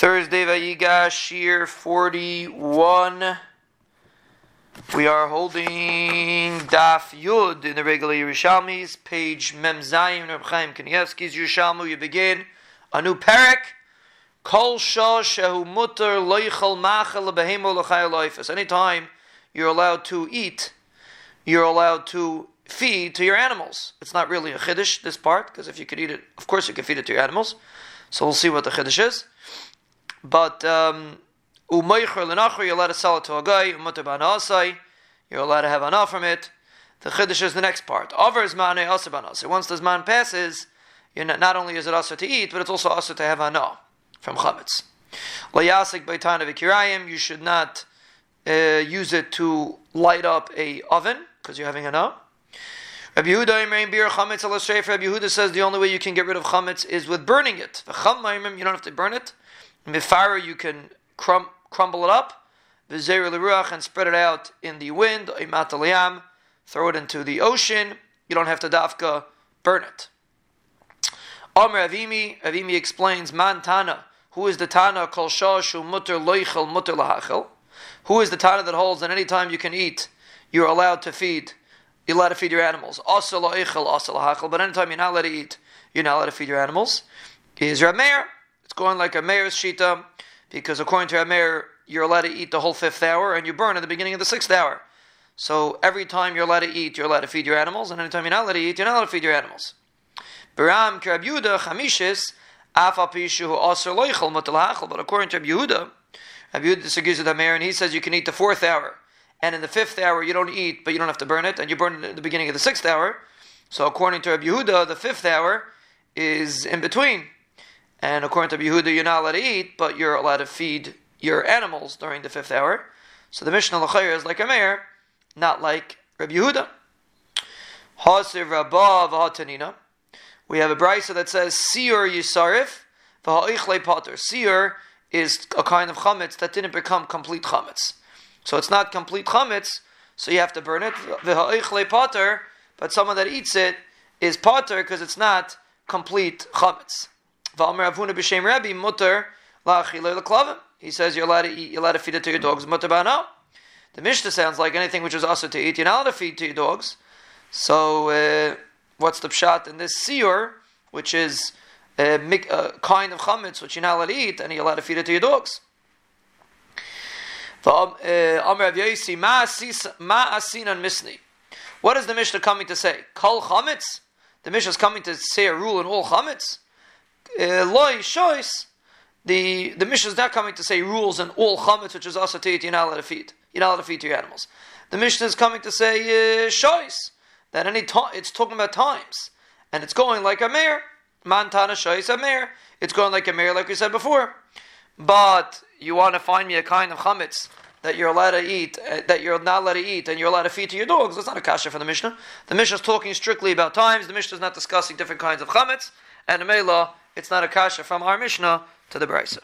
Thursday 0.00 0.46
Vayigash 0.46 1.30
year 1.30 1.66
41. 1.66 3.36
We 4.96 5.06
are 5.06 5.28
holding 5.28 5.66
Daf 6.70 7.10
Yud 7.10 7.66
in 7.66 7.76
the 7.76 7.84
regular 7.84 8.14
Yerushalmis, 8.14 8.96
page 9.04 9.54
Mem 9.54 9.80
Zayim, 9.80 10.28
Reb 10.28 10.40
Chaim 10.44 10.72
Kanievsky's 10.72 11.34
Yerushalmi. 11.34 11.90
You 11.90 11.98
begin 11.98 12.46
a 12.94 13.02
new 13.02 13.14
parak. 13.14 13.58
Kol 14.42 14.78
shah 14.78 15.20
shehu 15.20 15.66
mutter 15.66 16.16
loichel 16.18 16.80
machel 16.80 17.30
behemo 17.34 17.84
loifas. 17.84 18.48
Anytime 18.48 19.08
you're 19.52 19.68
allowed 19.68 20.06
to 20.06 20.26
eat, 20.32 20.72
you're 21.44 21.62
allowed 21.62 22.06
to 22.06 22.48
feed 22.64 23.14
to 23.16 23.24
your 23.26 23.36
animals. 23.36 23.92
It's 24.00 24.14
not 24.14 24.30
really 24.30 24.52
a 24.52 24.58
chiddush, 24.58 25.02
this 25.02 25.18
part, 25.18 25.48
because 25.48 25.68
if 25.68 25.78
you 25.78 25.84
could 25.84 26.00
eat 26.00 26.10
it, 26.10 26.22
of 26.38 26.46
course 26.46 26.68
you 26.68 26.72
can 26.72 26.84
feed 26.84 26.96
it 26.96 27.04
to 27.04 27.12
your 27.12 27.20
animals. 27.20 27.56
So 28.08 28.24
we'll 28.24 28.32
see 28.32 28.48
what 28.48 28.64
the 28.64 28.70
chiddush 28.70 29.06
is. 29.06 29.24
But 30.22 30.64
um, 30.64 31.18
you're 31.70 31.82
allowed 31.82 32.86
to 32.88 32.94
sell 32.94 33.18
it 33.18 33.24
to 33.24 33.36
a 33.36 33.42
guy. 33.42 33.64
You're 33.64 35.40
allowed 35.40 35.60
to 35.62 35.68
have 35.68 35.82
anah 35.82 36.06
from 36.06 36.24
it. 36.24 36.50
The 37.00 37.10
chiddush 37.10 37.42
is 37.42 37.54
the 37.54 37.60
next 37.60 37.86
part. 37.86 38.12
Over 38.18 38.42
is 38.42 38.54
mane 38.54 38.78
asa 38.78 39.10
banasai. 39.10 39.46
Once 39.46 39.66
this 39.68 39.80
man 39.80 40.02
passes, 40.02 40.66
you're 41.14 41.24
not, 41.24 41.40
not 41.40 41.56
only 41.56 41.76
is 41.76 41.86
it 41.86 41.94
asa 41.94 42.16
to 42.16 42.26
eat, 42.26 42.52
but 42.52 42.60
it's 42.60 42.68
also 42.68 42.90
asa 42.90 43.14
to 43.14 43.22
have 43.22 43.40
anah 43.40 43.78
from 44.20 44.36
chametz. 44.36 44.82
Layasik 45.54 46.04
baitan 46.04 46.42
of 46.42 47.08
you 47.08 47.16
should 47.16 47.42
not 47.42 47.84
uh, 48.46 48.52
use 48.86 49.12
it 49.12 49.32
to 49.32 49.76
light 49.94 50.24
up 50.24 50.50
a 50.56 50.82
oven 50.90 51.24
because 51.40 51.58
you're 51.58 51.66
having 51.66 51.86
anah. 51.86 52.16
Rabbi 53.16 53.28
Yehuda 53.30 53.90
bir 53.90 54.08
chametz 54.10 54.44
al 54.44 54.50
Rabbi 54.50 55.04
Yehuda 55.04 55.30
says 55.30 55.52
the 55.52 55.62
only 55.62 55.78
way 55.78 55.90
you 55.90 55.98
can 55.98 56.14
get 56.14 56.26
rid 56.26 56.36
of 56.36 56.44
chametz 56.44 56.84
is 56.86 57.08
with 57.08 57.24
burning 57.24 57.58
it. 57.58 57.82
You 57.86 57.94
don't 57.94 58.66
have 58.66 58.82
to 58.82 58.92
burn 58.92 59.14
it. 59.14 59.32
Mifara, 59.86 60.42
you 60.42 60.54
can 60.54 60.90
crum- 61.16 61.48
crumble 61.70 62.04
it 62.04 62.10
up. 62.10 62.46
V'zer 62.90 63.30
l'ruach, 63.30 63.72
and 63.72 63.82
spread 63.82 64.06
it 64.06 64.14
out 64.14 64.50
in 64.62 64.78
the 64.78 64.90
wind. 64.90 65.28
Imat 65.28 66.22
throw 66.66 66.88
it 66.88 66.96
into 66.96 67.24
the 67.24 67.40
ocean. 67.40 67.96
You 68.28 68.34
don't 68.34 68.46
have 68.46 68.60
to 68.60 68.68
dafka 68.68 69.24
burn 69.62 69.84
it. 69.84 70.08
Omer 71.56 71.88
Avimi, 71.88 72.40
Avimi 72.42 72.74
explains, 72.74 73.32
Man 73.32 73.60
Tana, 73.60 74.04
who 74.32 74.46
is 74.46 74.56
the 74.56 74.66
Tana, 74.66 75.06
kol 75.08 75.28
shashu 75.28 75.84
mutter 75.84 76.14
loichel 76.14 76.68
mutter 76.68 76.92
lahachel? 76.92 77.48
Who 78.04 78.20
is 78.20 78.30
the 78.30 78.36
Tana 78.36 78.62
that 78.62 78.74
holds 78.74 79.00
that 79.00 79.10
any 79.10 79.24
time 79.24 79.50
you 79.50 79.58
can 79.58 79.74
eat, 79.74 80.08
you're 80.52 80.66
allowed 80.66 81.02
to 81.02 81.12
feed, 81.12 81.52
you're 82.06 82.16
allowed 82.16 82.28
to 82.28 82.34
feed 82.36 82.52
your 82.52 82.60
animals. 82.60 83.00
Asa 83.06 83.36
loichel, 83.36 83.86
asa 83.86 84.12
lahachel, 84.12 84.50
but 84.50 84.60
anytime 84.60 84.88
you're 84.90 84.98
not 84.98 85.12
allowed 85.12 85.22
to 85.22 85.28
eat, 85.28 85.58
you're 85.92 86.04
not 86.04 86.16
allowed 86.16 86.26
to 86.26 86.32
feed 86.32 86.48
your 86.48 86.60
animals. 86.60 87.02
Is 87.58 87.80
Rameir, 87.80 88.24
it's 88.70 88.76
going 88.76 88.98
like 88.98 89.16
a 89.16 89.20
Meir's 89.20 89.52
shita, 89.52 90.04
because 90.48 90.78
according 90.78 91.08
to 91.08 91.20
a 91.20 91.24
Meir, 91.24 91.64
you're 91.88 92.04
allowed 92.04 92.20
to 92.20 92.32
eat 92.32 92.52
the 92.52 92.60
whole 92.60 92.72
fifth 92.72 93.02
hour 93.02 93.34
and 93.34 93.44
you 93.44 93.52
burn 93.52 93.76
at 93.76 93.80
the 93.80 93.88
beginning 93.88 94.14
of 94.14 94.20
the 94.20 94.24
sixth 94.24 94.48
hour. 94.48 94.80
So 95.34 95.80
every 95.82 96.06
time 96.06 96.36
you're 96.36 96.44
allowed 96.44 96.60
to 96.60 96.70
eat, 96.70 96.96
you're 96.96 97.06
allowed 97.06 97.22
to 97.22 97.26
feed 97.26 97.46
your 97.46 97.58
animals, 97.58 97.90
and 97.90 98.00
anytime 98.00 98.22
you're 98.22 98.30
not 98.30 98.44
allowed 98.44 98.52
to 98.52 98.60
eat, 98.60 98.78
you're 98.78 98.86
not 98.86 98.94
allowed 98.94 99.06
to 99.06 99.10
feed 99.10 99.24
your 99.24 99.32
animals. 99.32 99.74
But 100.54 100.66
according 100.66 101.00
to 101.00 101.10
Rabbi 101.10 101.26
Yehuda, 101.26 101.58
Rabbi 106.54 106.66
Yehuda 106.66 106.82
disagrees 106.82 107.18
with 107.18 107.26
Amir, 107.26 107.56
and 107.56 107.64
he 107.64 107.72
says 107.72 107.92
you 107.92 108.00
can 108.00 108.14
eat 108.14 108.24
the 108.24 108.30
fourth 108.30 108.62
hour, 108.62 108.98
and 109.42 109.52
in 109.52 109.62
the 109.62 109.68
fifth 109.68 109.98
hour 109.98 110.22
you 110.22 110.32
don't 110.32 110.48
eat, 110.48 110.84
but 110.84 110.92
you 110.92 110.98
don't 110.98 111.08
have 111.08 111.18
to 111.18 111.26
burn 111.26 111.44
it, 111.44 111.58
and 111.58 111.68
you 111.68 111.74
burn 111.74 112.04
it 112.04 112.10
at 112.10 112.14
the 112.14 112.22
beginning 112.22 112.48
of 112.48 112.54
the 112.54 112.60
sixth 112.60 112.86
hour. 112.86 113.16
So 113.68 113.88
according 113.88 114.22
to 114.22 114.30
Rabbi 114.30 114.44
Yehuda, 114.44 114.86
the 114.86 114.94
fifth 114.94 115.24
hour 115.24 115.64
is 116.14 116.64
in 116.64 116.80
between. 116.80 117.24
And 118.02 118.24
according 118.24 118.58
to 118.58 118.64
Yehuda, 118.64 118.94
you're 118.94 119.04
not 119.04 119.22
allowed 119.22 119.32
to 119.32 119.42
eat, 119.42 119.76
but 119.76 119.98
you're 119.98 120.14
allowed 120.14 120.38
to 120.38 120.46
feed 120.46 120.94
your 121.20 121.46
animals 121.46 121.96
during 121.96 122.22
the 122.22 122.28
fifth 122.28 122.50
hour. 122.50 122.86
So 123.30 123.44
the 123.44 123.50
Mishnah 123.50 123.78
Lachayr 123.78 124.16
is 124.16 124.24
like 124.24 124.40
a 124.40 124.46
Meir, 124.46 124.80
not 125.36 125.60
like 125.60 125.98
Rabbi 126.18 126.34
Yehuda. 126.34 126.68
We 130.48 130.58
have 130.58 130.70
a 130.70 130.76
brisa 130.76 131.14
that 131.14 131.28
says 131.28 131.54
Siur 131.54 132.10
Yisarif 132.10 132.80
v'ha'ichle 133.24 133.84
potter. 133.84 134.12
Siur 134.12 134.72
is 135.10 135.46
a 135.56 135.62
kind 135.62 135.90
of 135.90 135.98
chametz 135.98 136.38
that 136.38 136.52
didn't 136.54 136.72
become 136.72 137.06
complete 137.06 137.42
chametz. 137.42 137.94
So 138.44 138.56
it's 138.56 138.70
not 138.70 138.90
complete 138.90 139.26
chametz, 139.26 139.80
so 140.16 140.30
you 140.30 140.38
have 140.38 140.54
to 140.54 140.62
burn 140.62 140.82
it. 140.82 140.94
V'ha'ichle 140.94 141.88
potter, 141.88 142.40
but 142.78 142.92
someone 142.92 143.16
that 143.16 143.26
eats 143.26 143.54
it 143.54 143.76
is 144.20 144.38
potter 144.38 144.82
because 144.82 145.02
it's 145.02 145.18
not 145.18 145.58
complete 145.86 146.46
chametz. 146.54 147.08
V'amer 147.60 147.92
Avuna 147.92 148.14
b'shem 148.14 148.42
Rabbi 148.42 148.72
mutter 148.72 149.26
la'achile 149.66 150.18
leklavim. 150.18 150.56
He 150.78 150.90
says 150.90 151.14
you're 151.14 151.26
allowed 151.26 151.42
to 151.42 151.50
eat, 151.50 151.72
you're 151.72 151.82
allowed 151.82 151.92
to 151.92 151.98
feed 151.98 152.14
it 152.14 152.24
to 152.24 152.30
your 152.30 152.38
dogs. 152.38 152.66
Mutter 152.66 152.88
ba'no. 152.88 153.26
The 153.92 154.00
Mishnah 154.02 154.30
sounds 154.30 154.58
like 154.58 154.74
anything 154.74 155.02
which 155.02 155.12
is 155.12 155.24
also 155.24 155.46
to 155.48 155.58
eat, 155.58 155.76
you're 155.76 155.84
not 155.84 155.94
allowed 155.96 156.04
to 156.04 156.12
feed 156.12 156.38
to 156.38 156.46
your 156.46 156.54
dogs. 156.54 156.96
So 157.50 158.08
uh, 158.08 158.56
what's 158.96 159.20
the 159.20 159.28
pshat 159.28 159.68
in 159.68 159.76
this 159.76 159.92
siur, 160.02 160.52
which 160.90 161.12
is 161.12 161.52
a, 161.98 162.14
a 162.14 162.78
kind 162.80 163.12
of 163.12 163.18
chametz 163.20 163.60
which 163.60 163.76
you're 163.76 163.82
not 163.82 163.96
allowed 163.96 164.06
to 164.06 164.14
eat, 164.14 164.40
and 164.40 164.52
you're 164.52 164.62
allowed 164.62 164.76
to 164.76 164.82
feed 164.82 164.96
it 164.96 165.04
to 165.06 165.12
your 165.12 165.20
dogs? 165.20 165.60
Uh, 167.66 167.86
what 171.82 171.96
is 171.96 172.06
the 172.06 172.14
Mishnah 172.14 172.40
coming 172.40 172.66
to 172.66 172.76
say? 172.76 173.00
Kol 173.12 173.42
chametz? 173.42 174.00
The 174.44 174.50
Mishnah 174.50 174.70
is 174.70 174.76
coming 174.78 175.02
to 175.02 175.14
say 175.14 175.46
a 175.46 175.54
rule 175.54 175.78
in 175.78 175.84
all 175.84 176.04
chametz? 176.04 176.60
Uh, 177.38 177.64
loy 177.64 177.98
shois, 177.98 178.66
the 179.24 179.70
the 179.70 179.86
Mishnah 179.86 180.10
is 180.10 180.16
not 180.16 180.32
coming 180.32 180.54
to 180.54 180.64
say 180.64 180.82
rules 180.82 181.20
in 181.20 181.30
all 181.30 181.58
chametz, 181.58 181.94
which 181.94 182.06
is 182.06 182.16
also 182.16 182.38
to 182.38 182.48
eat, 182.48 182.62
you're 182.62 182.72
not 182.72 182.88
allowed 182.88 182.96
to 182.96 183.02
feed. 183.02 183.32
You're 183.52 183.60
not 183.60 183.68
allowed 183.68 183.76
to 183.78 183.82
feed 183.84 184.00
to 184.02 184.08
your 184.08 184.16
animals. 184.16 184.46
The 184.90 184.98
Mishnah 184.98 185.26
is 185.26 185.34
coming 185.34 185.60
to 185.62 185.70
say 185.70 186.46
uh, 186.46 186.50
that 187.52 187.66
any 187.66 187.84
it's 188.14 188.30
talking 188.30 188.54
about 188.54 188.72
times, 188.72 189.30
and 189.72 189.82
it's 189.82 189.92
going 189.92 190.22
like 190.22 190.40
a 190.40 190.48
Meir. 190.48 190.82
Mantana 191.24 191.72
shois 191.72 192.12
a 192.12 192.16
Meir. 192.16 192.50
It's 192.80 192.92
going 192.92 193.12
like 193.12 193.28
a 193.28 193.32
Meir, 193.32 193.54
like 193.54 193.68
we 193.68 193.74
said 193.74 193.92
before. 193.92 194.34
But 194.98 195.62
you 195.78 195.94
want 195.94 196.14
to 196.14 196.18
find 196.18 196.48
me 196.48 196.54
a 196.54 196.62
kind 196.62 196.92
of 196.92 196.98
chametz 196.98 197.48
that 197.82 197.96
you're 197.96 198.08
allowed 198.08 198.32
to 198.32 198.42
eat, 198.42 198.78
uh, 198.78 199.00
that 199.08 199.22
you're 199.22 199.38
not 199.42 199.62
allowed 199.62 199.74
to 199.74 199.86
eat, 199.86 200.08
and 200.08 200.18
you're 200.18 200.28
allowed 200.28 200.42
to 200.42 200.50
feed 200.50 200.70
to 200.70 200.76
your 200.76 200.86
dogs. 200.86 201.16
That's 201.16 201.26
not 201.26 201.36
a 201.36 201.40
kasha 201.40 201.70
for 201.70 201.78
the 201.78 201.84
Mishnah. 201.84 202.16
The 202.48 202.54
Mishnah 202.54 202.76
is 202.76 202.80
talking 202.80 203.14
strictly 203.14 203.52
about 203.52 203.74
times. 203.74 204.06
The 204.06 204.12
Mishnah 204.12 204.36
is 204.36 204.40
not 204.40 204.54
discussing 204.54 204.96
different 204.96 205.20
kinds 205.20 205.40
of 205.40 205.48
chametz, 205.48 205.90
and 206.28 206.46
Mela 206.46 206.94
it's 207.16 207.30
not 207.30 207.44
a 207.44 207.48
kasha 207.48 207.84
from 207.84 208.02
our 208.02 208.18
Mishnah 208.18 208.62
to 208.90 208.98
the 208.98 209.06
Brisa. 209.06 209.38